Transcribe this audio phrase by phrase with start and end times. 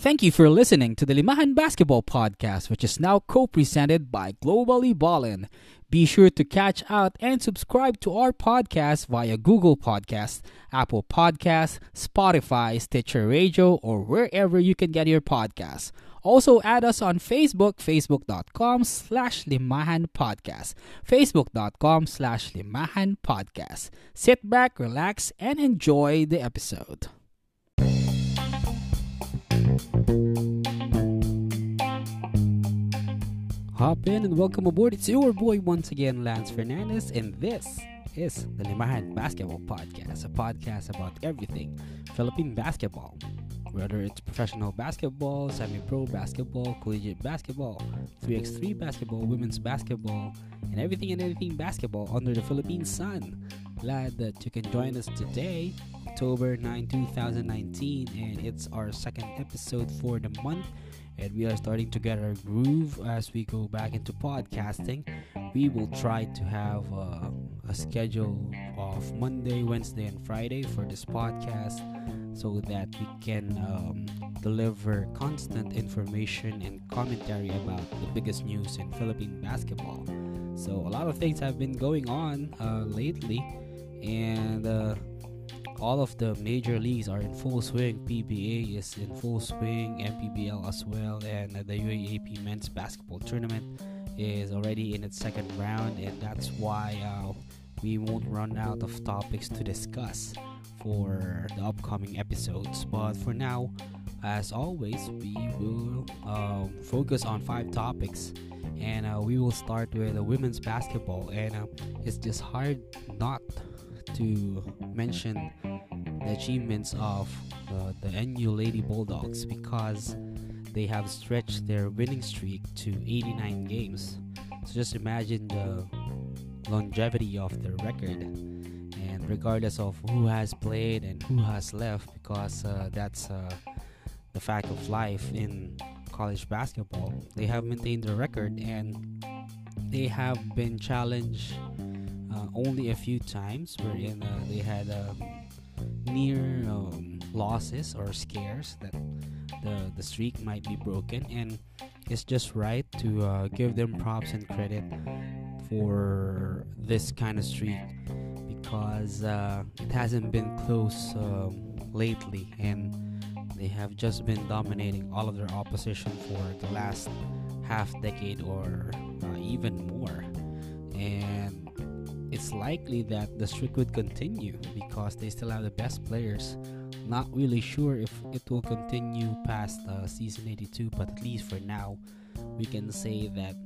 [0.00, 4.32] Thank you for listening to the Limahan Basketball Podcast, which is now co presented by
[4.42, 5.46] Globally Ballin.
[5.90, 10.40] Be sure to catch out and subscribe to our podcast via Google Podcasts,
[10.72, 15.92] Apple Podcasts, Spotify, Stitcher Radio, or wherever you can get your podcasts.
[16.22, 20.72] Also add us on Facebook, facebook.com slash Limahan Podcast,
[21.06, 23.90] facebook.com slash Limahan Podcast.
[24.14, 27.08] Sit back, relax, and enjoy the episode.
[33.80, 34.92] Hop in and welcome aboard.
[34.92, 37.80] It's your boy once again, Lance Fernandez, and this
[38.14, 41.80] is the Limahan Basketball Podcast, a podcast about everything
[42.14, 43.16] Philippine basketball.
[43.72, 47.80] Whether it's professional basketball, semi pro basketball, collegiate basketball,
[48.24, 53.48] 3x3 basketball, women's basketball, and everything and anything basketball under the Philippine sun.
[53.80, 55.72] Glad that you can join us today,
[56.06, 60.66] October 9, 2019, and it's our second episode for the month
[61.20, 65.06] and we are starting to get our groove as we go back into podcasting.
[65.54, 67.30] We will try to have uh,
[67.68, 71.80] a schedule of Monday, Wednesday, and Friday for this podcast
[72.40, 74.06] so that we can um,
[74.40, 80.06] deliver constant information and commentary about the biggest news in Philippine basketball.
[80.56, 83.44] So, a lot of things have been going on uh, lately,
[84.02, 84.94] and uh,
[85.80, 87.98] all of the major leagues are in full swing.
[88.06, 93.82] PBA is in full swing, MPBL as well, and the UAAP men's basketball tournament
[94.18, 97.32] is already in its second round, and that's why uh,
[97.82, 100.34] we won't run out of topics to discuss
[100.82, 102.84] for the upcoming episodes.
[102.84, 103.70] But for now,
[104.22, 108.32] as always, we will um, focus on five topics.
[108.78, 111.66] And uh, we will start with uh, women's basketball, and uh,
[112.04, 112.80] it's just hard
[113.18, 113.42] not
[114.14, 114.62] to
[114.94, 115.50] mention
[116.24, 117.28] the achievements of
[117.68, 120.16] uh, the NU Lady Bulldogs because
[120.72, 124.18] they have stretched their winning streak to 89 games.
[124.66, 125.86] So just imagine the
[126.68, 128.22] longevity of the record.
[129.00, 133.50] And regardless of who has played and who has left, because uh, that's uh,
[134.32, 135.76] the fact of life in
[136.12, 139.24] college basketball, they have maintained the record and
[139.88, 141.54] they have been challenged
[142.34, 145.20] uh, only a few times, wherein uh, they had um,
[146.06, 148.92] near um, losses or scares that
[149.62, 151.58] the the streak might be broken, and
[152.08, 154.84] it's just right to uh, give them props and credit
[155.70, 157.78] for this kind of streak
[158.48, 162.92] because uh, it hasn't been close um, lately, and
[163.56, 167.08] they have just been dominating all of their opposition for the last
[167.62, 168.90] half decade or
[169.22, 170.24] uh, even more,
[170.94, 171.70] and
[172.32, 176.56] it's likely that the streak would continue because they still have the best players.
[177.06, 181.58] Not really sure if it will continue past uh, season 82, but at least for
[181.60, 181.98] now,
[182.56, 183.56] we can say that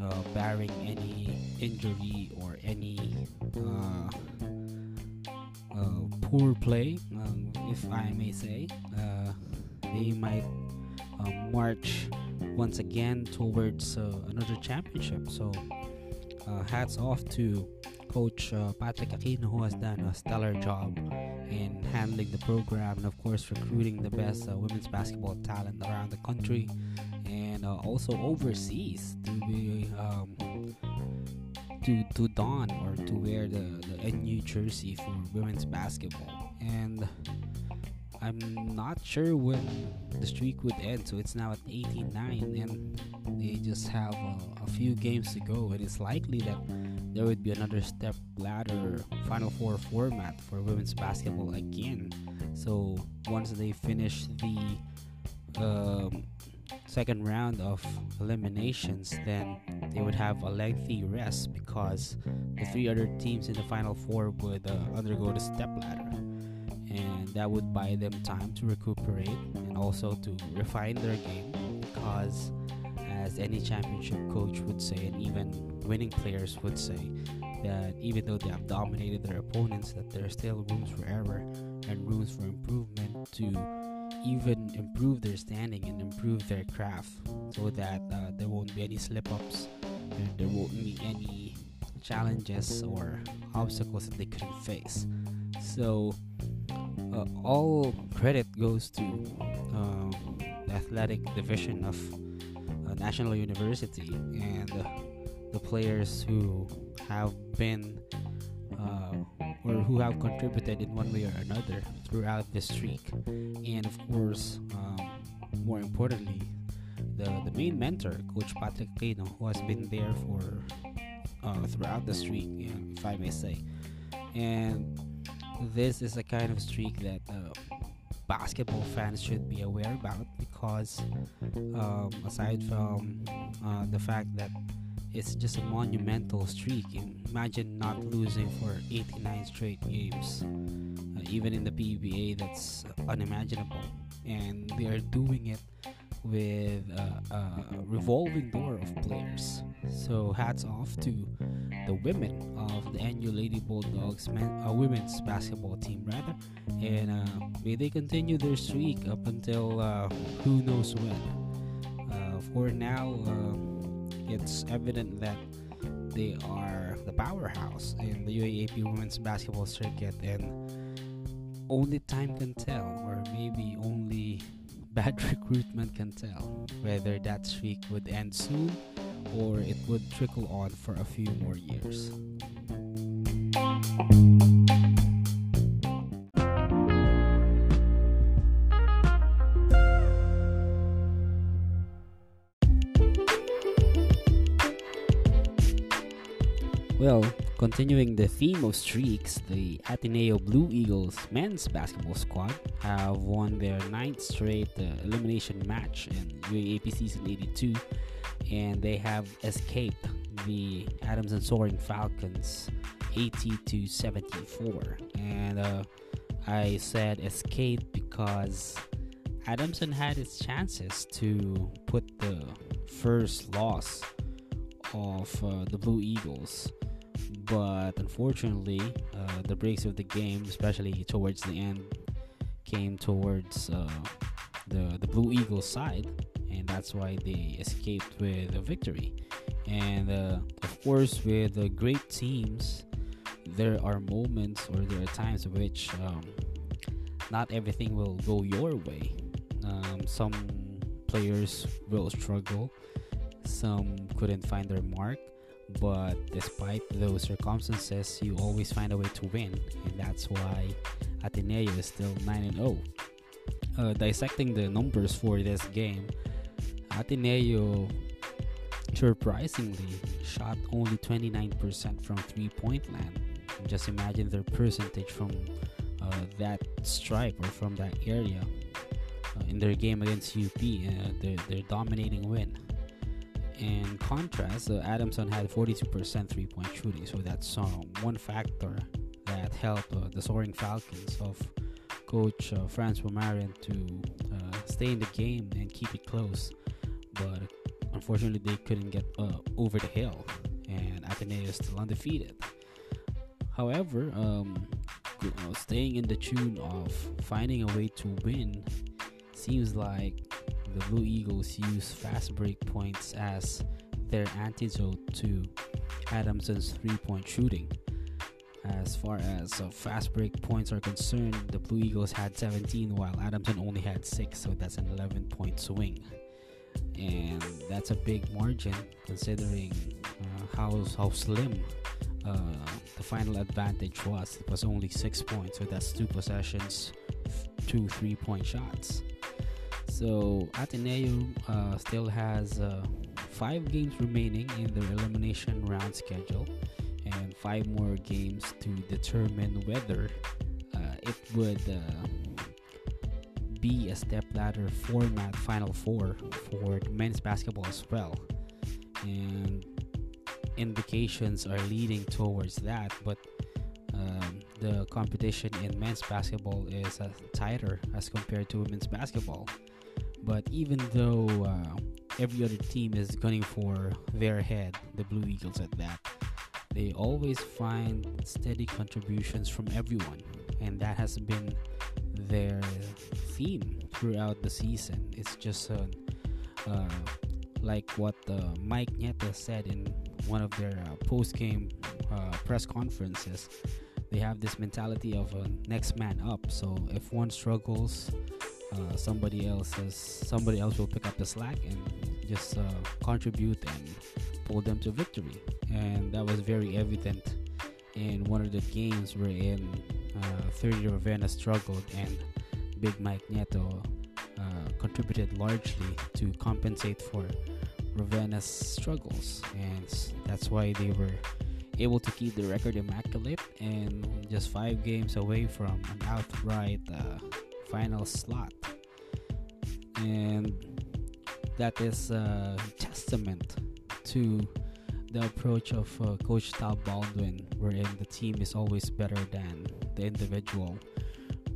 [0.00, 3.26] uh, barring any injury or any
[3.56, 4.10] uh,
[5.74, 8.68] uh poor play, um, if I may say,
[8.98, 9.32] uh,
[9.82, 10.44] they might
[11.20, 12.08] um, march
[12.40, 15.30] once again towards uh, another championship.
[15.30, 15.52] So,
[16.68, 17.66] hats off to
[18.08, 20.98] coach uh, Patrick Aquino, who has done a stellar job
[21.50, 26.10] in handling the program and, of course, recruiting the best uh, women's basketball talent around
[26.10, 26.68] the country
[27.26, 30.74] and uh, also overseas to be um,
[31.84, 37.08] to to don or to wear the the NU jersey for women's basketball and.
[38.22, 43.54] I'm not sure when the streak would end, so it's now at 89, and they
[43.62, 45.70] just have a, a few games to go.
[45.72, 46.58] And it's likely that
[47.16, 52.12] there would be another step ladder Final Four format for women's basketball again.
[52.54, 52.96] So
[53.28, 54.78] once they finish the
[55.58, 56.24] um,
[56.86, 57.84] second round of
[58.20, 59.56] eliminations, then
[59.94, 62.16] they would have a lengthy rest because
[62.54, 66.10] the three other teams in the Final Four would uh, undergo the step ladder.
[66.88, 72.52] And that would buy them time to recuperate and also to refine their game because
[73.08, 76.98] as any championship coach would say, and even winning players would say,
[77.62, 81.38] that even though they have dominated their opponents, that there are still rooms for error
[81.88, 83.44] and rooms for improvement to
[84.24, 87.10] even improve their standing and improve their craft,
[87.50, 91.54] so that uh, there won't be any slip ups and there won't be any
[92.02, 93.20] challenges or
[93.54, 95.06] obstacles that they couldn't face.
[95.60, 96.14] So,
[97.12, 99.02] uh, all credit goes to
[99.74, 100.10] uh,
[100.66, 101.96] the athletic division of
[102.98, 104.84] National University and uh,
[105.52, 106.66] the players who
[107.08, 107.98] have been
[108.78, 109.14] uh,
[109.64, 113.00] or who have contributed in one way or another throughout this streak.
[113.26, 115.10] And of course, um,
[115.64, 116.40] more importantly,
[117.16, 120.62] the, the main mentor, Coach Patrick Aquino, who has been there for
[121.42, 122.48] uh, throughout the streak,
[122.96, 123.62] if I may say.
[124.34, 124.98] And
[125.74, 127.52] this is a kind of streak that uh,
[128.28, 131.00] basketball fans should be aware about because,
[131.74, 133.24] um, aside from
[133.64, 134.50] uh, the fact that
[135.16, 136.84] it's just a monumental streak,
[137.30, 140.44] imagine not losing for 89 straight games.
[140.44, 143.80] Uh, even in the PBA, that's unimaginable.
[144.26, 145.58] And they are doing it
[146.22, 149.62] with a, a, revolving door of players.
[149.88, 151.26] So hats off to
[151.86, 156.34] the women of the NU Lady Bulldogs men, uh, women's basketball team, rather,
[156.82, 160.08] and uh, may they continue their streak up until uh,
[160.44, 162.10] who knows when.
[162.12, 163.75] Uh, for now, um,
[164.28, 165.36] it's evident that
[166.14, 170.70] they are the powerhouse in the UAAP women's basketball circuit, and
[171.68, 174.42] only time can tell, or maybe only
[174.92, 178.74] bad recruitment can tell whether that streak would end soon
[179.36, 182.10] or it would trickle on for a few more years.
[197.76, 203.78] Continuing the theme of streaks, the Ateneo Blue Eagles men's basketball squad have won their
[203.90, 207.74] ninth straight uh, elimination match in UAAP season 82,
[208.50, 210.06] and they have escaped
[210.46, 212.70] the Adamson Soaring Falcons
[213.14, 214.96] 80 to 74.
[215.18, 215.82] And uh,
[216.46, 218.74] I said escape because
[219.46, 222.42] Adamson had its chances to put the
[223.02, 224.00] first loss
[224.94, 226.72] of uh, the Blue Eagles
[227.46, 228.80] but unfortunately,
[229.14, 231.82] uh, the breaks of the game, especially towards the end,
[232.64, 233.88] came towards uh,
[234.68, 236.06] the the Blue Eagles side,
[236.50, 239.14] and that's why they escaped with a victory.
[239.66, 242.84] And uh, of course, with the great teams,
[243.56, 246.22] there are moments or there are times which um,
[247.30, 249.12] not everything will go your way.
[249.64, 250.32] Um, some
[251.06, 252.72] players will struggle,
[253.44, 255.18] some couldn't find their mark
[255.80, 260.68] but despite those circumstances, you always find a way to win, and that's why
[261.24, 262.78] Ateneo is still 9 and 0.
[263.78, 266.06] Uh, dissecting the numbers for this game,
[266.92, 267.88] Ateneo
[268.94, 273.20] surprisingly shot only 29% from three point land.
[273.66, 275.30] Just imagine their percentage from
[276.00, 278.40] uh, that stripe or from that area
[279.36, 282.56] uh, in their game against UP, uh, their, their dominating win.
[283.58, 288.76] In contrast, uh, Adamson had 42% three point shooting, so that's um, one factor
[289.26, 291.38] that helped uh, the Soaring Falcons of
[292.06, 296.52] coach uh, Franz Pumaren to uh, stay in the game and keep it close.
[297.14, 297.42] But
[297.94, 300.26] unfortunately, they couldn't get uh, over the hill,
[300.68, 302.34] and Ateneo is still undefeated.
[303.56, 304.66] However, um,
[305.22, 306.92] uh, staying in the tune of
[307.22, 308.62] finding a way to win
[309.34, 310.20] seems like
[310.76, 313.64] the Blue Eagles use fast break points as
[314.10, 315.42] their antidote to
[316.12, 317.70] Adamson's three point shooting.
[318.64, 323.14] As far as uh, fast break points are concerned, the Blue Eagles had 17 while
[323.22, 325.98] Adamson only had 6, so that's an 11 point swing.
[326.98, 328.74] And that's a big margin
[329.06, 329.72] considering
[330.20, 331.62] uh, how, how slim
[332.26, 332.36] uh,
[332.96, 334.36] the final advantage was.
[334.40, 336.92] It was only 6 points, so that's two possessions,
[337.66, 339.02] two three point shots.
[339.98, 342.84] So Ateneo uh, still has uh,
[343.30, 346.46] five games remaining in their elimination round schedule,
[347.06, 350.10] and five more games to determine whether
[350.74, 352.42] uh, it would uh,
[353.58, 356.18] be a step ladder format Final Four
[356.50, 358.14] for men's basketball as well.
[359.02, 359.64] And
[360.58, 363.16] indications are leading towards that, but
[363.94, 369.48] um, the competition in men's basketball is uh, tighter as compared to women's basketball.
[370.26, 371.76] But even though uh,
[372.18, 376.00] every other team is gunning for their head, the Blue Eagles at that,
[376.74, 380.20] they always find steady contributions from everyone,
[380.60, 381.54] and that has been
[382.14, 382.60] their
[383.36, 385.08] theme throughout the season.
[385.16, 385.86] It's just uh,
[386.66, 386.88] uh,
[387.62, 389.86] like what uh, Mike Nieto said in
[390.26, 391.70] one of their uh, post-game
[392.10, 393.48] uh, press conferences.
[394.10, 396.50] They have this mentality of a next man up.
[396.50, 398.10] So if one struggles,
[398.72, 401.78] uh, somebody else somebody else will pick up the slack and
[402.28, 402.62] just uh,
[403.04, 403.94] contribute and
[404.44, 405.40] pull them to victory.
[405.72, 407.34] And that was very evident
[407.94, 409.68] in one of the games wherein
[410.20, 412.16] uh, Thirdy Ravena struggled and
[412.80, 413.82] Big Mike Nieto
[414.38, 414.42] uh,
[414.78, 417.24] contributed largely to compensate for
[417.96, 421.14] Ravena's struggles, and that's why they were
[421.78, 427.18] able to keep the record immaculate and just five games away from an outright uh,
[427.70, 428.52] final slot.
[429.98, 430.54] And
[431.58, 433.56] that is a testament
[434.04, 434.46] to
[435.12, 440.02] the approach of uh, Coach Tab Baldwin, wherein the team is always better than the
[440.04, 440.78] individual,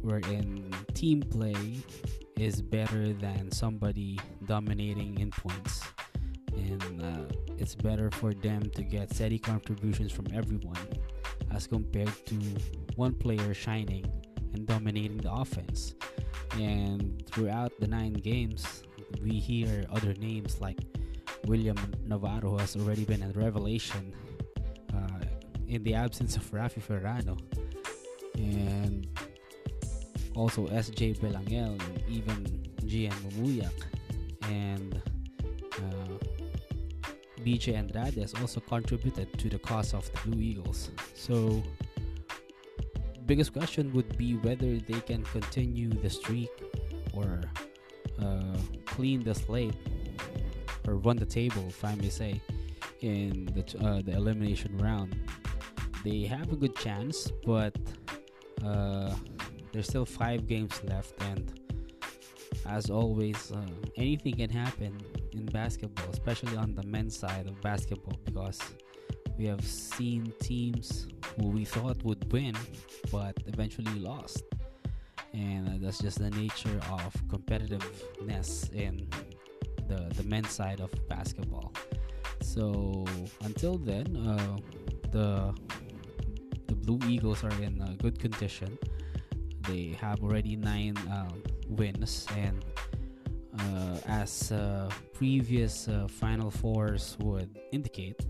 [0.00, 1.76] wherein team play
[2.36, 5.82] is better than somebody dominating in points
[6.56, 10.88] and uh, it's better for them to get steady contributions from everyone
[11.52, 12.36] as compared to
[12.96, 14.04] one player shining
[14.52, 15.94] and dominating the offense.
[16.58, 18.82] And throughout the nine games,
[19.22, 20.78] we hear other names like
[21.46, 21.76] William
[22.06, 24.12] Navarro, has already been a revelation
[24.94, 25.24] uh,
[25.68, 27.36] in the absence of Raffy Verano,
[28.34, 29.06] and
[30.34, 33.72] also SJ Belangel, and even Gian Mamuyac,
[34.42, 35.00] and
[37.44, 40.90] BJ Andrade has also contributed to the cause of the Blue Eagles.
[41.14, 41.62] So,
[43.30, 46.50] biggest question would be whether they can continue the streak
[47.14, 47.40] or
[48.20, 48.56] uh,
[48.86, 49.76] clean the slate
[50.84, 52.40] or run the table, if I may say,
[53.02, 55.14] in the uh, the elimination round.
[56.02, 57.76] They have a good chance, but
[58.64, 59.14] uh,
[59.70, 61.44] there's still five games left, and
[62.66, 63.62] as always, uh,
[63.96, 64.92] anything can happen
[65.34, 68.58] in basketball, especially on the men's side of basketball, because
[69.38, 71.06] we have seen teams
[71.40, 72.54] who we thought would win
[73.10, 74.42] but eventually lost.
[75.32, 79.08] And uh, that's just the nature of competitiveness in
[79.88, 81.72] the, the men's side of basketball.
[82.42, 83.06] So
[83.42, 84.56] until then, uh,
[85.10, 85.54] the
[86.66, 88.78] the Blue Eagles are in uh, good condition.
[89.62, 91.30] They have already nine uh,
[91.68, 92.64] wins and
[93.58, 98.24] uh, as uh, previous Final Fours would indicate,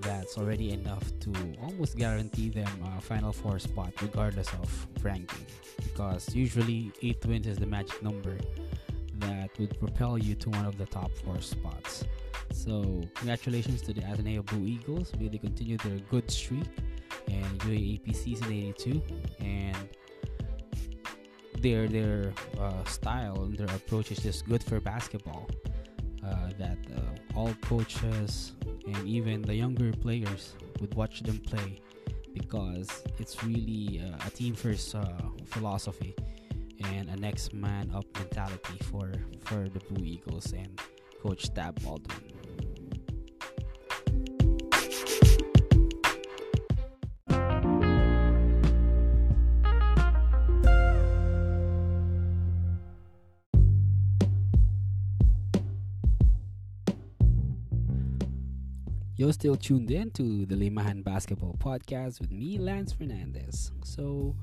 [0.00, 5.46] that's already enough to almost guarantee them a Final Four spot, regardless of ranking.
[5.82, 8.36] Because usually, 8 wins is the magic number
[9.18, 12.04] that would propel you to one of the top four spots.
[12.52, 15.12] So, congratulations to the Ateneo Blue Eagles.
[15.18, 16.64] They continue their good streak
[17.26, 19.02] in UAAP season 82
[19.40, 19.76] and
[21.60, 25.48] their their uh, style and their approach is just good for basketball.
[26.28, 28.52] Uh, that uh, all coaches
[28.86, 31.80] and even the younger players would watch them play
[32.34, 35.04] because it's really uh, a team first uh,
[35.46, 36.14] philosophy
[36.84, 40.80] and a next man up mentality for for the Blue Eagles and
[41.22, 42.37] Coach Tab Baldwin.
[59.18, 63.72] You're still tuned in to the Limahan Basketball Podcast with me, Lance Fernandez.
[63.82, 64.36] So,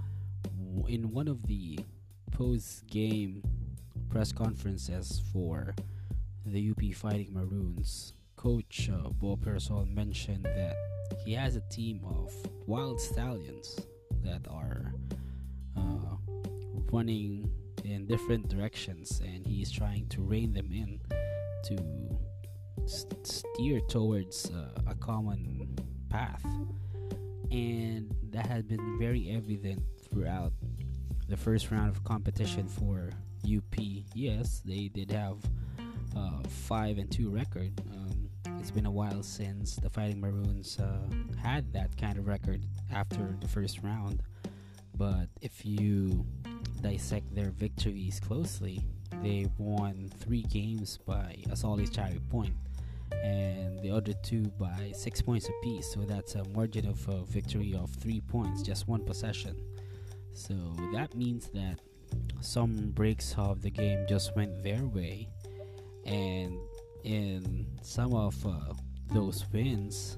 [0.90, 1.80] in one of the
[2.34, 3.42] post game
[4.10, 5.74] press conferences for
[6.46, 10.76] the UP Fighting Maroons, Coach uh, Bo Perasol mentioned that
[11.24, 12.34] he has a team of
[12.68, 13.80] wild stallions
[14.26, 14.94] that are
[15.78, 16.18] uh,
[16.92, 17.50] running
[17.86, 21.00] in different directions, and he's trying to rein them in
[21.64, 21.82] to
[22.88, 25.76] steer towards uh, a common
[26.10, 26.44] path
[27.52, 30.52] and that has been very evident throughout
[31.28, 33.12] the first round of competition for
[33.46, 33.76] UP.
[34.14, 35.38] Yes, they did have
[36.16, 37.72] uh, five and two record.
[37.92, 41.08] Um, it's been a while since the Fighting Maroons uh,
[41.42, 42.62] had that kind of record
[42.94, 44.22] after the first round.
[44.98, 46.26] But if you
[46.82, 48.82] dissect their victories closely,
[49.24, 52.54] they won three games by a solid solitary point
[53.26, 55.92] and the other two by six points apiece.
[55.94, 59.56] So that's a margin of uh, victory of three points, just one possession.
[60.34, 60.54] So
[60.94, 61.80] that means that
[62.42, 65.30] some breaks of the game just went their way,
[66.06, 66.60] and
[67.04, 68.74] in some of uh,
[69.14, 70.18] those wins,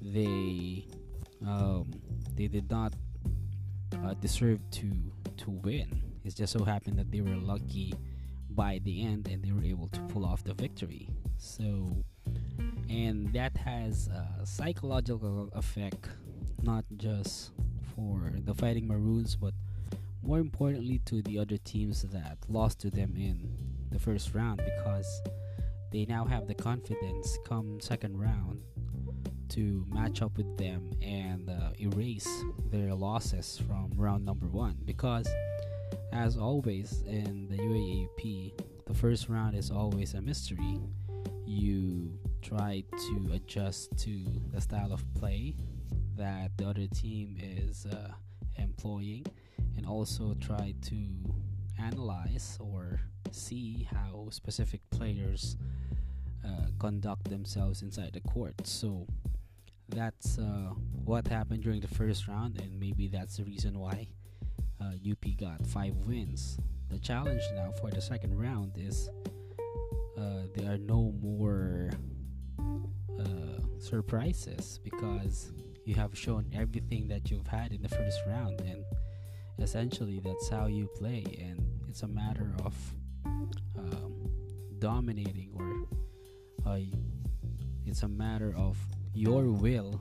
[0.00, 0.86] they
[1.46, 1.90] um,
[2.36, 2.92] they did not
[4.04, 4.90] uh, deserve to
[5.38, 6.02] to win.
[6.24, 7.94] It just so happened that they were lucky
[8.50, 11.08] by the end and they were able to pull off the victory.
[11.38, 12.04] So,
[12.88, 16.08] and that has a psychological effect,
[16.62, 17.52] not just
[17.94, 19.54] for the Fighting Maroons, but
[20.22, 23.48] more importantly to the other teams that lost to them in
[23.90, 25.22] the first round because
[25.92, 28.60] they now have the confidence come second round
[29.48, 32.28] to match up with them and uh, erase
[32.70, 35.28] their losses from round number one because
[36.12, 38.52] as always in the UAAP,
[38.86, 40.80] the first round is always a mystery.
[41.46, 45.54] You try to adjust to the style of play
[46.16, 48.12] that the other team is uh,
[48.56, 49.26] employing
[49.76, 50.96] and also try to
[51.78, 53.00] analyze or
[53.30, 55.56] see how specific players
[56.44, 58.54] uh, conduct themselves inside the court.
[58.66, 59.06] So
[59.88, 60.72] that's uh,
[61.04, 64.08] what happened during the first round, and maybe that's the reason why
[64.80, 66.58] UP uh, got five wins.
[66.90, 69.10] The challenge now for the second round is
[70.18, 71.90] uh, there are no more
[73.18, 75.52] uh, surprises because
[75.84, 78.84] you have shown everything that you've had in the first round, and
[79.58, 81.24] essentially that's how you play.
[81.40, 82.74] And it's a matter of
[83.78, 84.30] um,
[84.78, 86.78] dominating, or uh,
[87.84, 88.76] it's a matter of
[89.14, 90.00] your will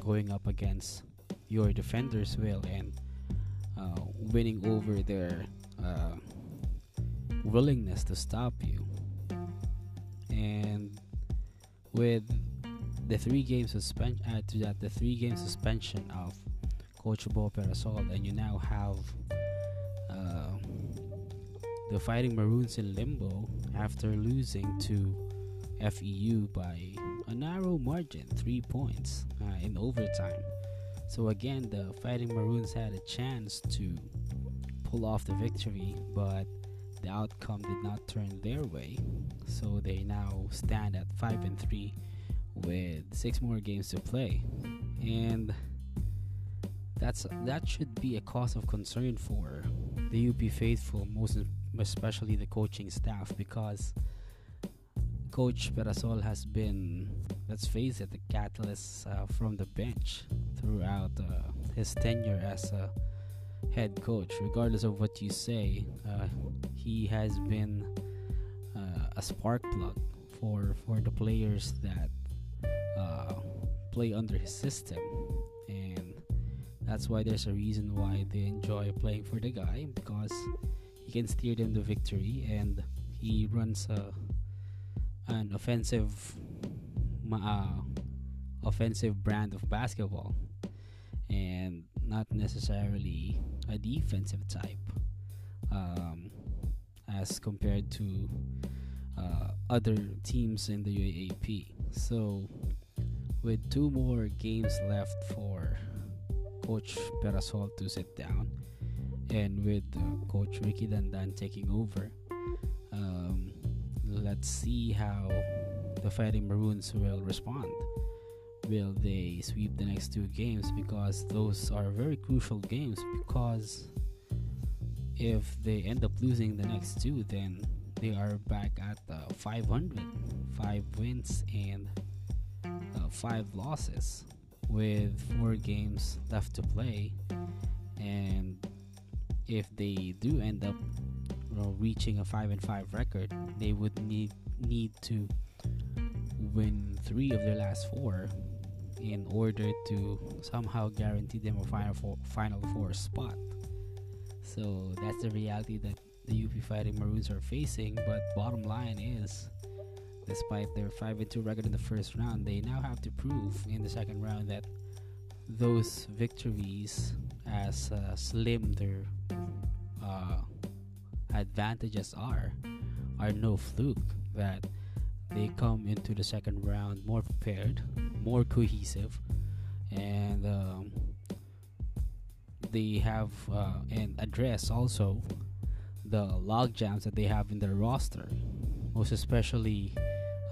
[0.00, 1.02] going up against
[1.48, 2.92] your defender's will and
[3.78, 4.00] uh,
[4.32, 5.46] winning over their
[5.82, 6.16] uh,
[7.44, 8.73] willingness to stop you.
[11.94, 12.22] With
[13.08, 16.34] the three game suspension, add to that the three game suspension of
[16.98, 18.96] Coach Bo Perasol, and you now have
[20.10, 20.56] uh,
[21.90, 25.14] the Fighting Maroons in limbo after losing to
[25.90, 26.94] FEU by
[27.26, 30.42] a narrow margin, three points uh, in overtime.
[31.08, 33.96] So again, the Fighting Maroons had a chance to
[34.84, 36.46] pull off the victory, but
[37.02, 38.98] the outcome did not turn their way.
[39.46, 41.94] So they now stand at five and three
[42.54, 44.42] with six more games to play,
[45.02, 45.52] and
[46.98, 49.64] that's that should be a cause of concern for
[50.10, 51.38] the UP faithful, most
[51.78, 53.94] especially the coaching staff, because
[55.30, 57.08] Coach Perasol has been,
[57.48, 60.22] let's face it, the catalyst uh, from the bench
[60.60, 62.88] throughout uh, his tenure as a
[63.74, 64.32] head coach.
[64.40, 66.28] Regardless of what you say, uh,
[66.76, 67.84] he has been
[69.16, 69.98] a spark plug
[70.40, 72.10] for for the players that
[72.98, 73.34] uh,
[73.90, 74.98] play under his system,
[75.68, 76.14] and
[76.82, 80.32] that's why there's a reason why they enjoy playing for the guy because
[81.04, 84.12] he can steer them to victory and he runs a
[85.28, 86.36] an offensive
[87.32, 87.80] uh,
[88.64, 90.34] offensive brand of basketball
[91.30, 93.38] and not necessarily
[93.70, 94.92] a defensive type
[95.72, 96.30] um,
[97.08, 98.28] as compared to
[99.24, 101.66] uh, other teams in the UAAP.
[101.92, 102.48] So,
[103.42, 105.78] with two more games left for
[106.66, 108.50] Coach Perasol to sit down,
[109.30, 112.10] and with uh, Coach Ricky Dandan taking over,
[112.92, 113.52] um,
[114.06, 115.28] let's see how
[116.02, 117.70] the Fighting Maroons will respond.
[118.68, 120.70] Will they sweep the next two games?
[120.72, 122.98] Because those are very crucial games.
[123.18, 123.88] Because
[125.16, 127.60] if they end up losing the next two, then
[128.04, 129.98] they are back at uh, 500,
[130.62, 131.88] five wins and
[132.66, 134.24] uh, five losses,
[134.68, 137.12] with four games left to play.
[137.96, 138.58] And
[139.48, 140.74] if they do end up
[141.50, 145.26] know, reaching a five and five record, they would need need to
[146.52, 148.28] win three of their last four
[149.00, 153.36] in order to somehow guarantee them a final four, final four spot.
[154.42, 157.94] So that's the reality that the UP Fighting Maroons are facing.
[158.06, 159.48] But bottom line is,
[160.26, 163.56] despite their five and two record in the first round, they now have to prove
[163.68, 164.66] in the second round that
[165.48, 167.12] those victories,
[167.46, 169.04] as uh, slim their
[170.02, 170.38] uh,
[171.34, 172.52] advantages are
[173.20, 174.66] are no fluke that
[175.30, 177.82] they come into the second round more prepared,
[178.22, 179.18] more cohesive,
[179.90, 180.92] and um,
[182.70, 185.22] they have uh, and address also
[186.14, 188.28] the log jams that they have in their roster,
[188.94, 189.92] most especially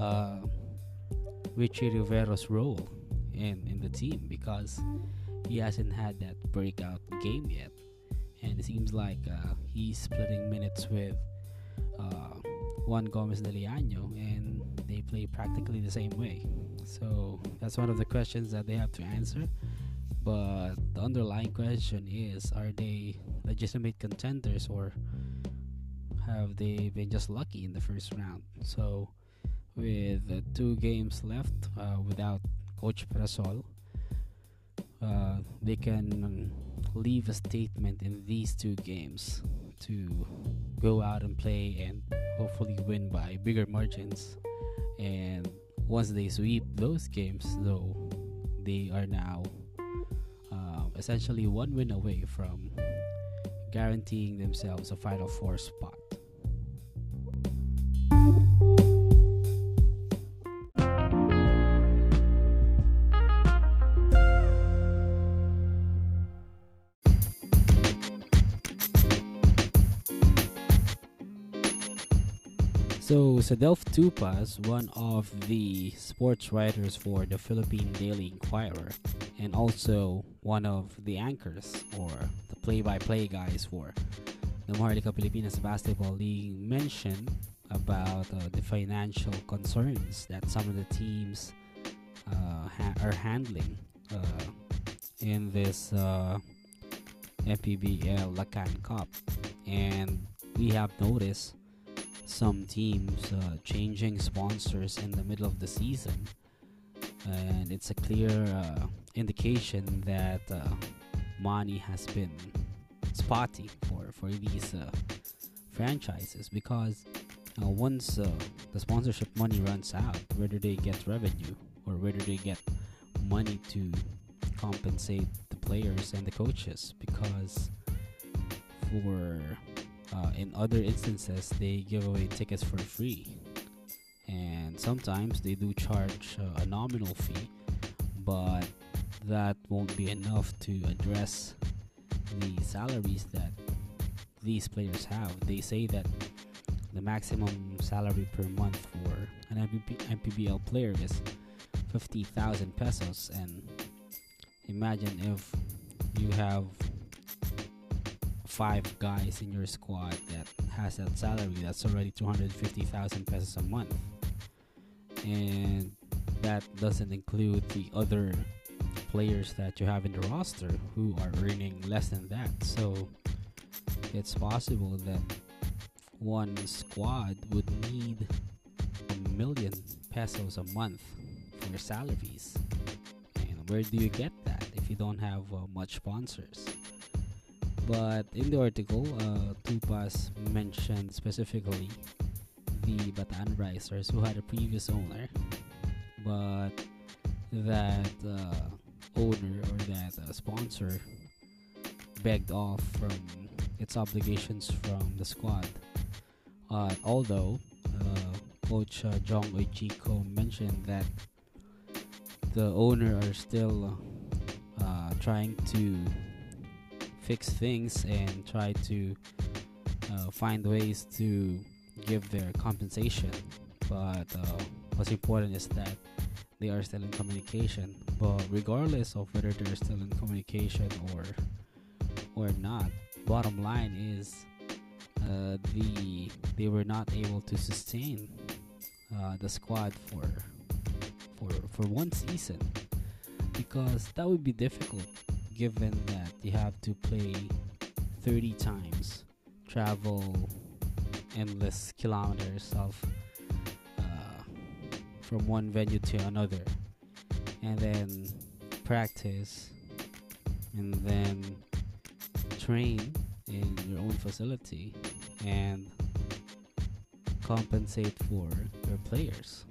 [0.01, 0.41] uh,
[1.55, 2.89] Ricci Rivero's role
[3.33, 4.81] in in the team because
[5.49, 7.73] he hasn't had that breakout game yet
[8.43, 11.17] and it seems like uh, he's splitting minutes with
[11.99, 12.35] uh,
[12.87, 16.45] Juan Gomez de Liaño, and they play practically the same way.
[16.85, 19.49] So that's one of the questions that they have to answer.
[20.25, 24.93] But the underlying question is: Are they legitimate contenders, or
[26.33, 28.43] have they been just lucky in the first round?
[28.63, 29.09] So,
[29.77, 32.41] with uh, two games left uh, without
[32.81, 33.65] Coach Perasol,
[35.03, 36.51] uh, they can
[36.95, 39.43] leave a statement in these two games
[39.81, 40.27] to
[40.81, 42.03] go out and play and
[42.39, 44.37] hopefully win by bigger margins.
[44.99, 45.49] And
[45.87, 48.11] once they sweep those games, though,
[48.63, 49.43] they are now
[50.53, 52.71] uh, essentially one win away from
[53.73, 56.02] guaranteeing themselves a Final Four spot.
[73.53, 78.89] Cedelf Tupas, one of the sports writers for the Philippine Daily Inquirer,
[79.39, 82.09] and also one of the anchors or
[82.49, 83.93] the play-by-play guys for
[84.67, 87.31] the Maharlika Pilipinas Basketball League, mentioned
[87.71, 91.53] about uh, the financial concerns that some of the teams
[92.31, 93.77] uh, ha- are handling
[94.15, 94.45] uh,
[95.21, 96.39] in this uh,
[97.45, 99.09] MPBL Lakan Cup,
[99.67, 101.55] and we have noticed
[102.33, 106.27] some teams uh, changing sponsors in the middle of the season,
[107.27, 110.61] and it's a clear uh, indication that uh,
[111.41, 112.31] money has been
[113.13, 114.91] spotty for for these uh,
[115.73, 117.05] franchises because
[117.61, 118.27] uh, once uh,
[118.73, 121.55] the sponsorship money runs out, whether they get revenue?
[121.87, 122.59] Or whether they get
[123.29, 123.93] money to
[124.57, 126.95] compensate the players and the coaches?
[126.99, 127.71] Because
[128.91, 129.41] for
[130.15, 133.27] uh, in other instances, they give away tickets for free,
[134.29, 137.49] and sometimes they do charge uh, a nominal fee,
[138.19, 138.67] but
[139.25, 141.55] that won't be enough to address
[142.41, 143.53] the salaries that
[144.43, 145.33] these players have.
[145.47, 146.07] They say that
[146.93, 149.15] the maximum salary per month for
[149.51, 151.23] an MPB, MPBL player is
[151.93, 153.63] 50,000 pesos, and
[154.69, 155.51] imagine if
[156.21, 156.65] you have
[158.53, 163.95] five guys in your squad that has that salary that's already 250,000 pesos a month.
[165.25, 165.91] And
[166.43, 168.31] that doesn't include the other
[169.11, 172.51] players that you have in the roster who are earning less than that.
[172.63, 173.09] So
[174.13, 175.21] it's possible that
[176.19, 178.29] one squad would need
[179.09, 179.73] a million
[180.11, 181.01] pesos a month
[181.59, 182.55] for salaries.
[183.37, 186.67] And where do you get that if you don't have uh, much sponsors
[187.93, 191.91] but in the article, uh, Tupas mentioned specifically
[192.87, 195.29] the Bataan Risers who had a previous owner,
[196.25, 196.73] but
[197.53, 201.03] that uh, owner or that uh, sponsor
[202.23, 203.13] begged off from
[203.79, 205.69] its obligations from the squad.
[206.71, 207.61] Uh, although
[208.01, 211.05] uh, Coach uh, Jong Uichico mentioned that
[212.55, 213.99] the owner are still
[214.81, 215.99] uh, trying to
[217.23, 219.15] fix things and try to
[220.13, 221.59] uh, find ways to
[222.07, 223.31] give their compensation.
[223.89, 224.59] But uh,
[224.97, 225.97] what's important is that
[226.61, 227.95] they are still in communication.
[228.21, 231.25] But regardless of whether they're still in communication or
[232.35, 232.87] or not,
[233.27, 234.47] bottom line is
[235.23, 238.29] uh, the they were not able to sustain
[239.17, 240.23] uh, the squad for
[241.37, 242.59] for for one season
[243.53, 245.07] because that would be difficult
[245.63, 247.33] given that you have to play
[248.23, 249.23] 30 times,
[249.69, 250.51] travel
[251.37, 253.01] endless kilometers of
[253.97, 254.03] uh,
[255.21, 256.65] from one venue to another,
[257.63, 258.27] and then
[258.83, 259.71] practice,
[260.77, 261.41] and then
[262.59, 263.15] train
[263.47, 264.93] in your own facility,
[265.47, 265.89] and
[267.45, 268.49] compensate for
[268.89, 269.65] your players.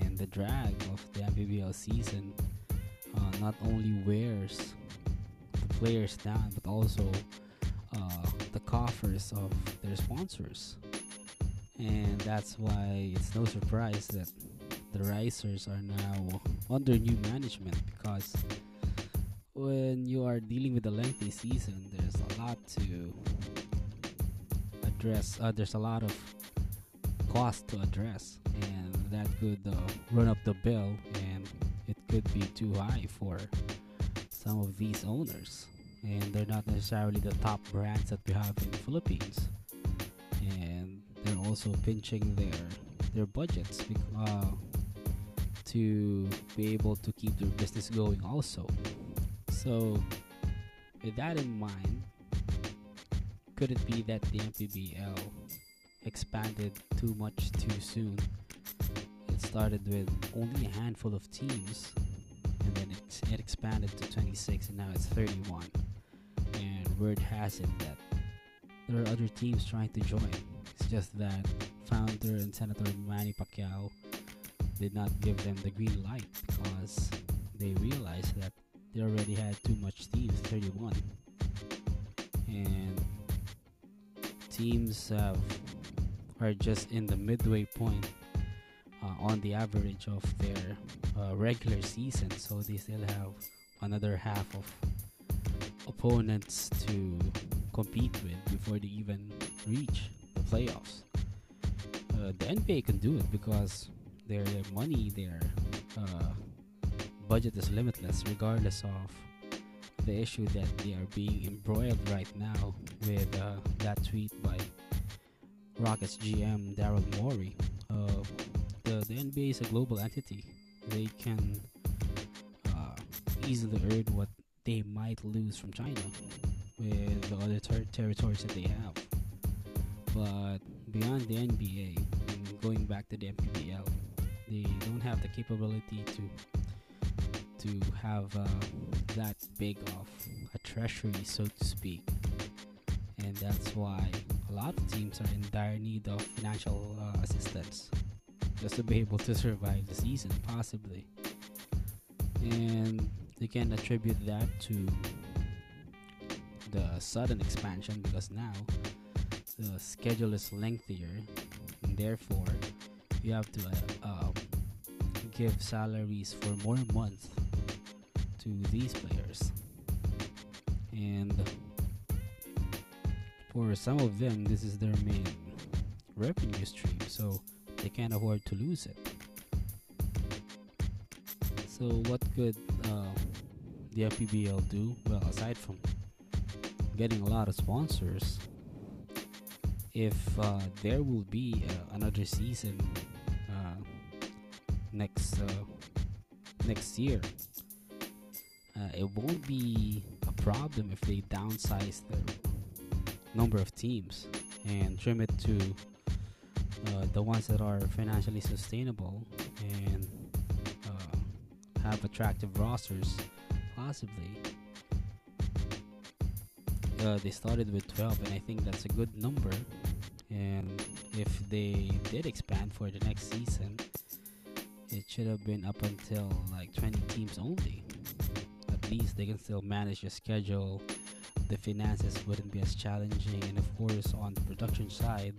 [0.00, 2.32] And the drag of the MPBL season
[3.16, 4.74] uh, not only wears
[5.78, 7.04] players down, but also
[7.96, 10.76] uh, the coffers of their sponsors.
[11.78, 14.30] And that's why it's no surprise that
[14.92, 18.34] the Risers are now under new management because
[19.54, 23.12] when you are dealing with a lengthy season, there's a lot to
[24.86, 25.38] address.
[25.40, 26.14] Uh, there's a lot of
[27.32, 29.76] cost to address, and that could uh,
[30.12, 30.92] run up the bill,
[31.32, 31.48] and
[31.88, 33.38] it could be too high for
[34.46, 35.66] some of these owners
[36.04, 39.48] and they're not necessarily the top brands that we have in the Philippines.
[40.40, 42.60] And they're also pinching their
[43.12, 43.84] their budgets
[44.16, 44.46] uh,
[45.64, 48.66] to be able to keep their business going also.
[49.50, 50.00] So
[51.02, 52.02] with that in mind
[53.56, 55.18] could it be that the MPBL
[56.04, 58.16] expanded too much too soon
[59.28, 61.92] it started with only a handful of teams
[63.32, 65.64] it expanded to 26 and now it's 31
[66.54, 67.96] and word has it that
[68.88, 70.30] there are other teams trying to join.
[70.78, 71.44] It's just that
[71.86, 73.90] founder and senator manny pacquiao
[74.78, 77.10] did not give them the green light because
[77.58, 78.52] they realized that
[78.94, 80.92] they already had too much teams 31
[82.48, 83.00] and
[84.50, 85.38] teams have
[86.40, 88.08] are just in the midway point
[89.02, 90.76] uh, on the average of their
[91.18, 93.32] uh, regular season, so they still have
[93.82, 94.64] another half of
[95.88, 97.18] opponents to
[97.72, 99.30] compete with before they even
[99.66, 101.02] reach the playoffs.
[102.14, 103.88] Uh, the NBA can do it because
[104.26, 105.38] their, money, their
[105.98, 106.30] uh,
[107.28, 112.74] budget is limitless, regardless of the issue that they are being embroiled right now
[113.06, 114.56] with uh, that tweet by
[115.78, 117.54] Rockets GM Daryl Morey.
[117.90, 118.06] Uh,
[118.84, 120.44] the, the NBA is a global entity.
[120.88, 121.60] They can
[122.68, 122.96] uh,
[123.46, 124.28] easily earn what
[124.64, 126.00] they might lose from China
[126.78, 128.94] with the other ter- territories that they have.
[130.14, 130.58] But
[130.90, 131.96] beyond the NBA,
[132.28, 133.86] and going back to the MPBL,
[134.48, 136.22] they don't have the capability to
[137.58, 138.46] to have uh,
[139.16, 140.08] that big of
[140.54, 142.02] a treasury, so to speak.
[143.18, 144.08] And that's why
[144.48, 147.90] a lot of teams are in dire need of financial uh, assistance
[148.60, 151.06] just to be able to survive the season, possibly.
[152.42, 154.86] And you can attribute that to
[156.72, 158.52] the sudden expansion because now
[159.58, 161.08] the schedule is lengthier,
[161.82, 162.46] and therefore
[163.22, 163.60] you have to
[164.02, 164.34] uh, um,
[165.36, 167.28] give salaries for more months
[168.38, 169.52] to these players.
[170.92, 171.50] And
[173.52, 175.26] for some of them, this is their main
[176.16, 177.40] revenue stream, so
[177.86, 178.96] they can't afford to lose it.
[181.68, 183.14] So, what could uh,
[183.92, 184.96] the MPBL do?
[185.08, 185.78] Well, aside from
[186.96, 188.40] getting a lot of sponsors,
[189.94, 192.76] if uh, there will be uh, another season
[193.52, 193.76] uh,
[194.92, 195.46] next uh,
[196.66, 197.20] next year,
[198.76, 202.18] uh, it won't be a problem if they downsize the
[203.32, 204.26] number of teams
[204.66, 205.56] and trim it to
[206.88, 209.22] uh, the ones that are financially sustainable
[209.60, 210.06] and
[210.86, 213.16] uh, have attractive rosters,
[213.74, 214.30] possibly.
[217.04, 219.50] Uh, they started with 12, and I think that's a good number.
[220.30, 220.82] And
[221.16, 223.76] if they did expand for the next season,
[224.90, 227.84] it should have been up until like 20 teams only.
[228.72, 230.82] At least they can still manage the schedule.
[231.48, 235.34] The finances wouldn't be as challenging, and of course, on the production side,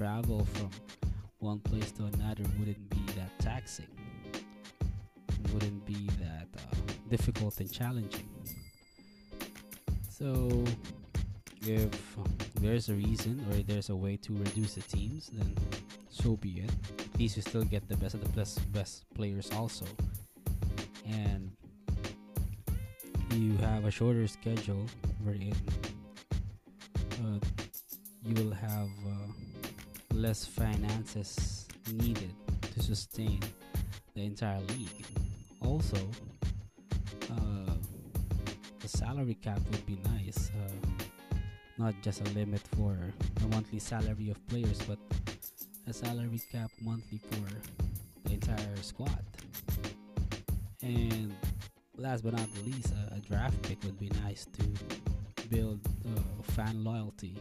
[0.00, 0.70] travel from
[1.40, 3.84] one place to another wouldn't be that taxing.
[5.52, 6.76] Wouldn't be that uh,
[7.10, 8.26] difficult and challenging.
[10.08, 10.64] So,
[11.66, 12.16] if
[12.62, 15.54] there's a reason or there's a way to reduce the teams, then
[16.08, 16.70] so be it.
[16.98, 19.84] At least you still get the best of the best, best players also.
[21.04, 21.50] And
[23.34, 24.86] you have a shorter schedule
[25.22, 25.54] wherein
[27.22, 27.38] uh,
[28.24, 29.49] you will have uh,
[30.20, 32.34] less finances needed
[32.74, 33.40] to sustain
[34.14, 35.06] the entire league.
[35.62, 35.96] Also,
[37.30, 37.72] uh,
[38.80, 40.50] the salary cap would be nice.
[40.50, 40.72] Uh,
[41.78, 42.98] not just a limit for
[43.36, 44.98] the monthly salary of players, but
[45.86, 47.48] a salary cap monthly for
[48.24, 49.24] the entire squad.
[50.82, 51.34] And
[51.96, 56.42] last but not the least, a, a draft pick would be nice to build uh,
[56.52, 57.38] fan loyalty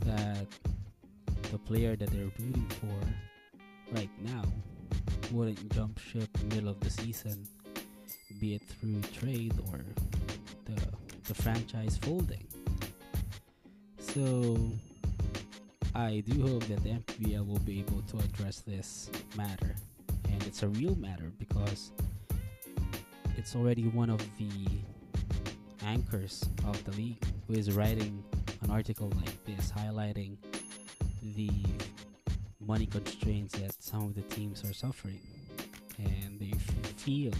[0.00, 0.46] that
[1.50, 4.42] the player that they're rooting for right now
[5.32, 7.46] wouldn't jump ship middle of the season,
[8.38, 9.80] be it through trade or
[10.64, 10.80] the
[11.28, 12.46] the franchise folding.
[13.98, 14.72] So
[15.94, 19.74] I do hope that the MPBL will be able to address this matter,
[20.30, 21.92] and it's a real matter because
[23.36, 24.50] it's already one of the
[25.84, 28.22] anchors of the league who is writing
[28.62, 30.36] an article like this highlighting
[31.22, 31.50] the
[32.60, 35.20] money constraints that some of the teams are suffering.
[35.98, 36.52] And they
[36.96, 37.32] feel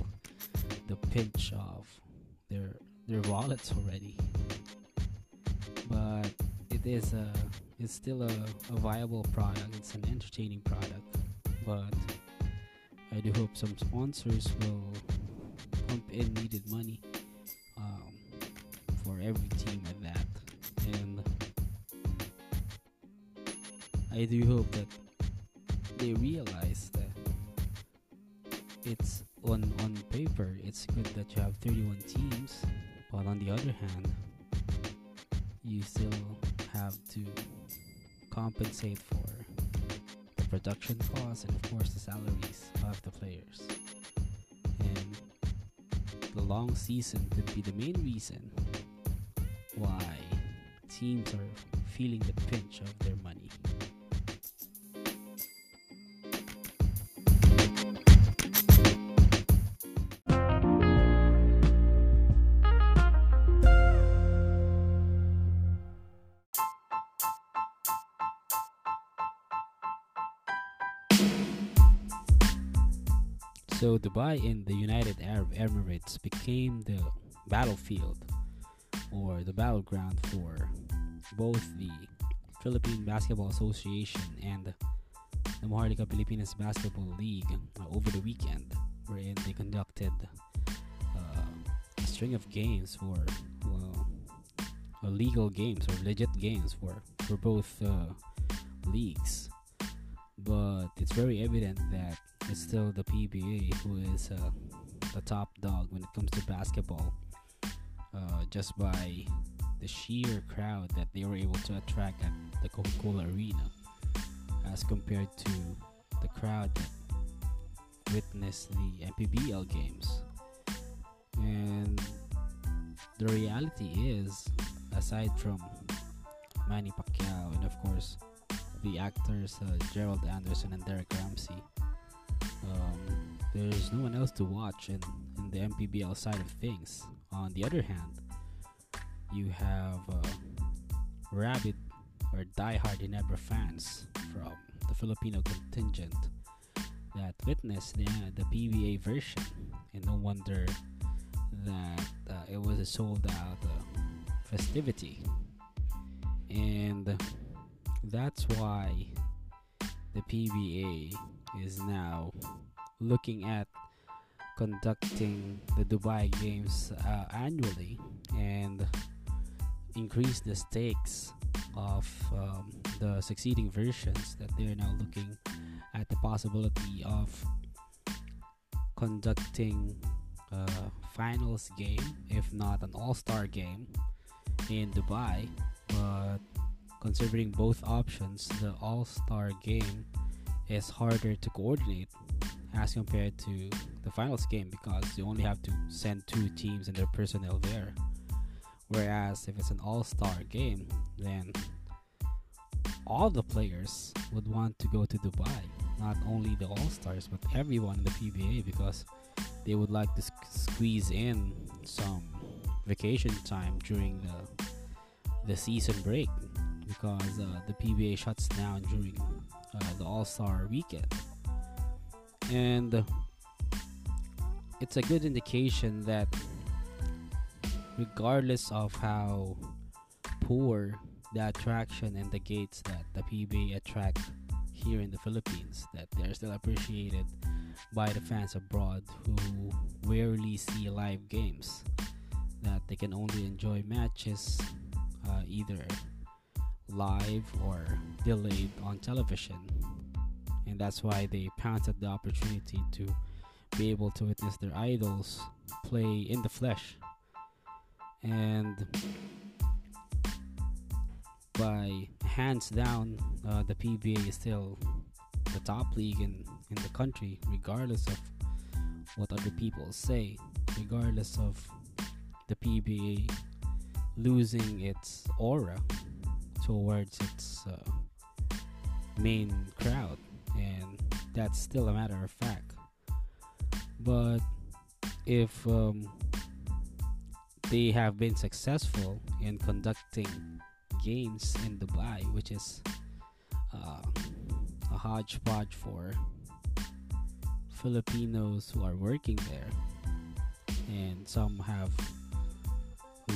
[0.88, 1.87] the pinch of
[2.51, 2.71] their
[3.07, 4.17] their wallets already.
[5.88, 6.33] But
[6.71, 7.33] it is a
[7.79, 9.75] it's still a, a viable product.
[9.77, 11.17] It's an entertaining product.
[11.64, 11.95] But
[13.12, 14.93] i do hope some sponsors will
[15.88, 17.01] pump in needed money
[17.79, 18.12] um,
[19.03, 19.83] for every team
[24.19, 24.89] I do hope that
[25.99, 32.67] they realize that it's on on paper it's good that you have 31 teams,
[33.13, 34.13] but on the other hand,
[35.63, 36.11] you still
[36.73, 37.21] have to
[38.31, 39.29] compensate for
[40.35, 43.69] the production costs and of course the salaries of the players.
[44.81, 45.17] And
[46.35, 48.51] the long season could be the main reason
[49.77, 50.03] why
[50.89, 51.51] teams are
[51.87, 53.49] feeling the pinch of their money.
[73.88, 77.01] So Dubai in the United Arab Emirates became the
[77.46, 78.18] battlefield
[79.11, 80.68] or the battleground for
[81.38, 81.90] both the
[82.62, 84.74] Philippine Basketball Association and
[85.62, 87.48] the Maharlika Pilipinas Basketball League
[87.81, 88.74] uh, over the weekend,
[89.07, 90.12] wherein they conducted
[91.16, 91.48] uh,
[91.96, 93.16] a string of games for
[93.64, 98.05] well, legal games or legit games for for both uh,
[98.92, 99.48] leagues.
[100.37, 102.18] But it's very evident that
[102.49, 104.51] it's still the PBA who is uh,
[105.15, 107.15] the top dog when it comes to basketball,
[108.15, 109.25] uh, just by
[109.81, 112.33] the sheer crowd that they were able to attract at
[112.63, 113.71] the Coca Cola Arena,
[114.73, 115.53] as compared to
[116.23, 120.23] the crowd that witnessed the MPBL games.
[121.37, 122.01] And
[123.19, 124.49] the reality is,
[124.97, 125.61] aside from
[126.69, 128.17] Manny Pacquiao and of course
[128.85, 131.63] the actors uh, Gerald Anderson and Derek Ramsey,
[132.75, 135.01] um, there's no one else to watch in,
[135.39, 137.07] in the MPBL side of things.
[137.33, 138.21] On the other hand,
[139.33, 140.29] you have uh,
[141.33, 141.75] rabid
[142.33, 144.53] or diehard Ginebra fans from
[144.89, 146.15] the Filipino contingent
[147.15, 149.43] that witnessed the, the PBA version,
[149.93, 150.67] and no wonder
[151.65, 152.01] that
[152.31, 153.99] uh, it was a sold out uh,
[154.45, 155.21] festivity.
[156.51, 157.21] And
[158.05, 158.91] that's why
[160.15, 161.15] the PBA
[161.61, 162.33] is now
[163.01, 163.69] looking at
[164.57, 167.99] conducting the Dubai Games uh, annually
[168.37, 168.85] and
[169.95, 171.33] increase the stakes
[171.77, 175.37] of um, the succeeding versions that they're now looking
[175.95, 177.45] at the possibility of
[178.97, 179.95] conducting
[180.51, 180.67] a
[181.15, 183.87] finals game if not an all-star game
[184.71, 185.49] in Dubai.
[185.89, 186.39] But
[187.01, 190.05] considering both options the all-star game
[190.69, 192.09] is harder to coordinate
[192.79, 193.71] as compared to
[194.05, 197.95] the finals game because you only have to send two teams and their personnel there.
[198.88, 200.88] Whereas if it's an all star game,
[201.19, 201.53] then
[203.07, 205.61] all the players would want to go to Dubai.
[205.99, 209.05] Not only the all stars, but everyone in the PBA because
[209.67, 211.53] they would like to squeeze in
[211.85, 212.23] some
[212.87, 214.64] vacation time during the
[215.47, 216.29] the season break
[216.87, 219.17] because uh, the PBA shuts down during
[219.75, 221.07] uh, the All Star weekend,
[222.53, 223.05] and
[224.81, 226.29] it's a good indication that
[227.99, 229.57] regardless of how
[230.41, 230.95] poor
[231.35, 234.21] the attraction and the gates that the PBA attract
[234.73, 237.27] here in the Philippines, that they're still appreciated
[237.93, 239.71] by the fans abroad who
[240.07, 241.85] rarely see live games,
[242.63, 244.61] that they can only enjoy matches
[245.29, 245.85] uh, either
[246.91, 247.85] live or
[248.25, 249.57] delayed on television.
[250.69, 253.07] And that's why they pounced at the opportunity to
[253.77, 255.41] be able to witness their idols
[255.85, 256.97] play in the flesh.
[258.23, 258.87] And
[261.55, 264.79] by hands down, uh, the PBA is still
[265.53, 268.19] the top league in, in the country, regardless of
[269.17, 270.37] what other people say,
[270.79, 271.67] regardless of
[272.49, 273.31] the PBA
[274.17, 275.77] losing its aura
[276.65, 277.91] towards its uh,
[279.19, 280.19] main crowd,
[281.38, 282.74] that's still a matter of fact.
[284.01, 284.40] But
[285.24, 286.11] if um,
[287.70, 290.27] they have been successful in conducting
[291.05, 292.83] games in Dubai, which is
[293.72, 294.03] uh,
[294.92, 296.12] a hodgepodge for
[297.68, 299.70] Filipinos who are working there,
[300.88, 301.92] and some have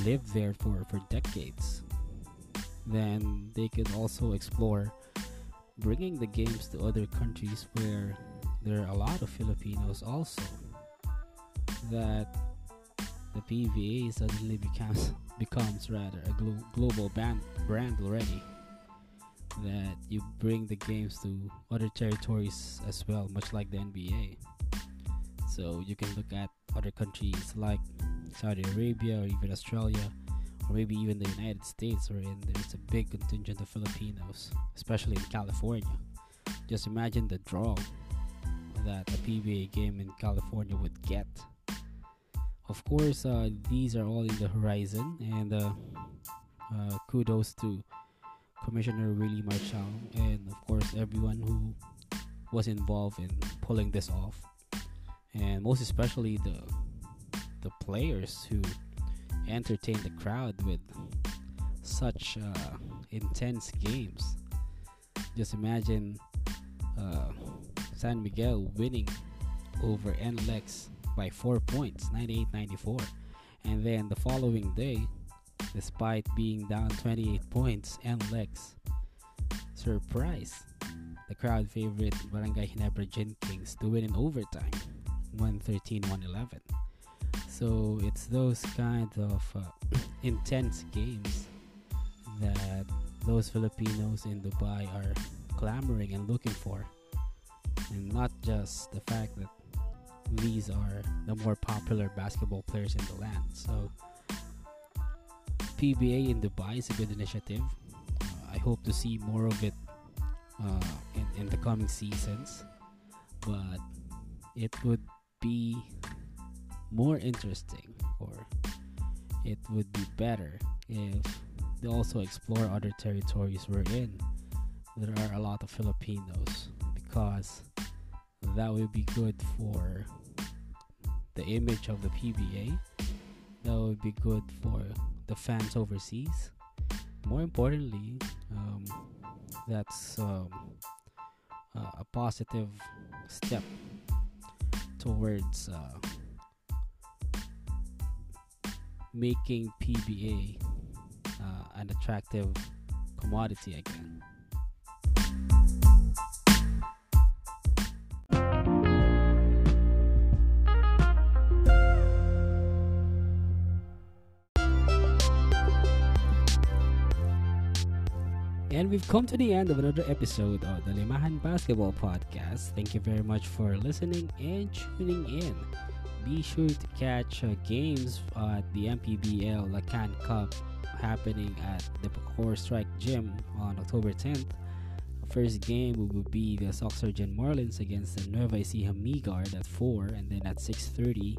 [0.03, 1.83] lived there for, for decades
[2.85, 4.91] then they could also explore
[5.77, 8.17] bringing the games to other countries where
[8.61, 10.41] there are a lot of Filipinos also.
[11.91, 12.35] That
[13.33, 18.41] the PBA suddenly becomes becomes rather a glo- global band, brand already.
[19.63, 24.37] That you bring the games to other territories as well, much like the NBA.
[25.49, 27.79] So you can look at other countries like
[28.39, 30.09] Saudi Arabia or even Australia
[30.69, 35.23] or maybe even the United States, wherein there's a big contingent of Filipinos, especially in
[35.23, 35.97] California.
[36.67, 37.75] Just imagine the draw
[38.85, 41.27] that a PBA game in California would get
[42.69, 45.73] of course, uh, these are all in the horizon, and uh,
[46.73, 47.83] uh, kudos to
[48.63, 49.85] Commissioner Willie Marcial
[50.15, 51.75] and, of course, everyone who
[52.55, 53.29] was involved in
[53.61, 54.41] pulling this off,
[55.33, 56.61] and most especially the
[57.61, 58.61] the players who
[59.49, 60.79] entertained the crowd with
[61.81, 62.77] such uh,
[63.11, 64.37] intense games.
[65.35, 66.17] Just imagine
[66.99, 67.29] uh,
[67.95, 69.07] San Miguel winning
[69.83, 72.97] over NLEX by 4 points, 98 94.
[73.65, 74.99] And then the following day,
[75.73, 78.75] despite being down 28 points, NLEX
[79.75, 80.63] surprise
[81.29, 84.71] the crowd favorite Barangay Ginebra Gin Kings to win in overtime
[85.37, 86.61] 113 111.
[87.63, 89.63] So it's those kind of uh,
[90.23, 91.47] intense games
[92.41, 92.83] that
[93.25, 95.15] those Filipinos in Dubai are
[95.55, 96.83] clamoring and looking for.
[97.89, 99.47] And not just the fact that
[100.43, 103.47] these are the more popular basketball players in the land.
[103.53, 103.89] So,
[105.79, 107.63] PBA in Dubai is a good initiative.
[108.19, 109.73] Uh, I hope to see more of it
[110.59, 112.65] uh, in, in the coming seasons.
[113.39, 113.79] But
[114.53, 115.07] it would
[115.39, 115.79] be
[116.93, 118.47] more interesting or
[119.43, 121.21] it would be better if
[121.81, 124.17] they also explore other territories we're in.
[124.95, 127.63] There are a lot of Filipinos because
[128.55, 130.05] that would be good for
[131.35, 132.77] the image of the PBA.
[133.63, 134.81] That would be good for
[135.27, 136.51] the fans overseas.
[137.25, 138.19] More importantly,
[138.51, 138.85] um,
[139.67, 140.49] that's um,
[141.75, 142.69] uh, a positive
[143.27, 143.63] step
[144.99, 145.99] towards uh,
[149.13, 150.61] making PBA
[151.41, 152.51] uh, an attractive
[153.19, 154.21] commodity again.
[168.73, 172.73] And we've come to the end of another episode of the Limahan Basketball Podcast.
[172.73, 175.55] Thank you very much for listening and tuning in.
[176.25, 180.53] Be sure to catch uh, games at the MPBL Lakan Cup
[181.01, 184.45] happening at the Core Strike Gym on October 10th.
[185.29, 190.29] First game will be the Socsargen Marlins against the Nueva Ecija Migard at 4 and
[190.29, 191.37] then at 6.30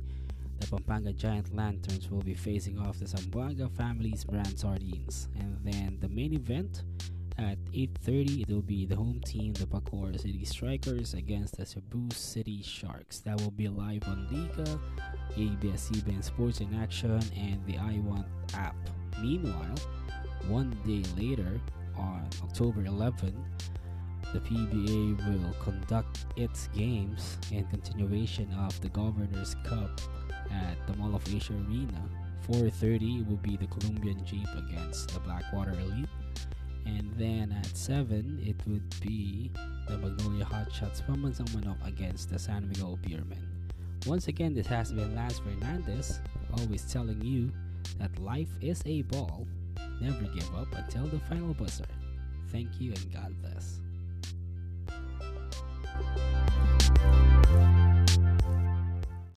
[0.61, 5.28] the Pampanga Giant Lanterns will be facing off the Zamboanga Family's Brand Sardines.
[5.39, 6.85] And then the main event
[7.39, 12.09] at 8.30, it will be the home team, the Bacoor City Strikers, against the Cebu
[12.12, 13.20] City Sharks.
[13.20, 14.78] That will be live on Liga,
[15.37, 18.76] ABS-CBN Sports in Action, and the iWant app.
[19.20, 19.74] Meanwhile,
[20.49, 21.61] one day later,
[21.97, 23.35] on October 11,
[24.32, 30.01] the PBA will conduct its games in continuation of the Governor's Cup
[30.51, 32.09] at the Mall of Asia Arena.
[32.49, 36.09] 4.30 will be the Columbian Dyip against the Blackwater Elite
[36.87, 39.51] and then at 7, it would be
[39.89, 43.45] the Magnolia Hotshots from up against the San Miguel Beermen.
[44.07, 46.20] Once again, this has been Lance Fernandez,
[46.59, 47.51] always telling you
[47.99, 49.47] that life is a ball.
[50.01, 51.87] Never give up until the final buzzer.
[52.51, 53.80] Thank you and God bless.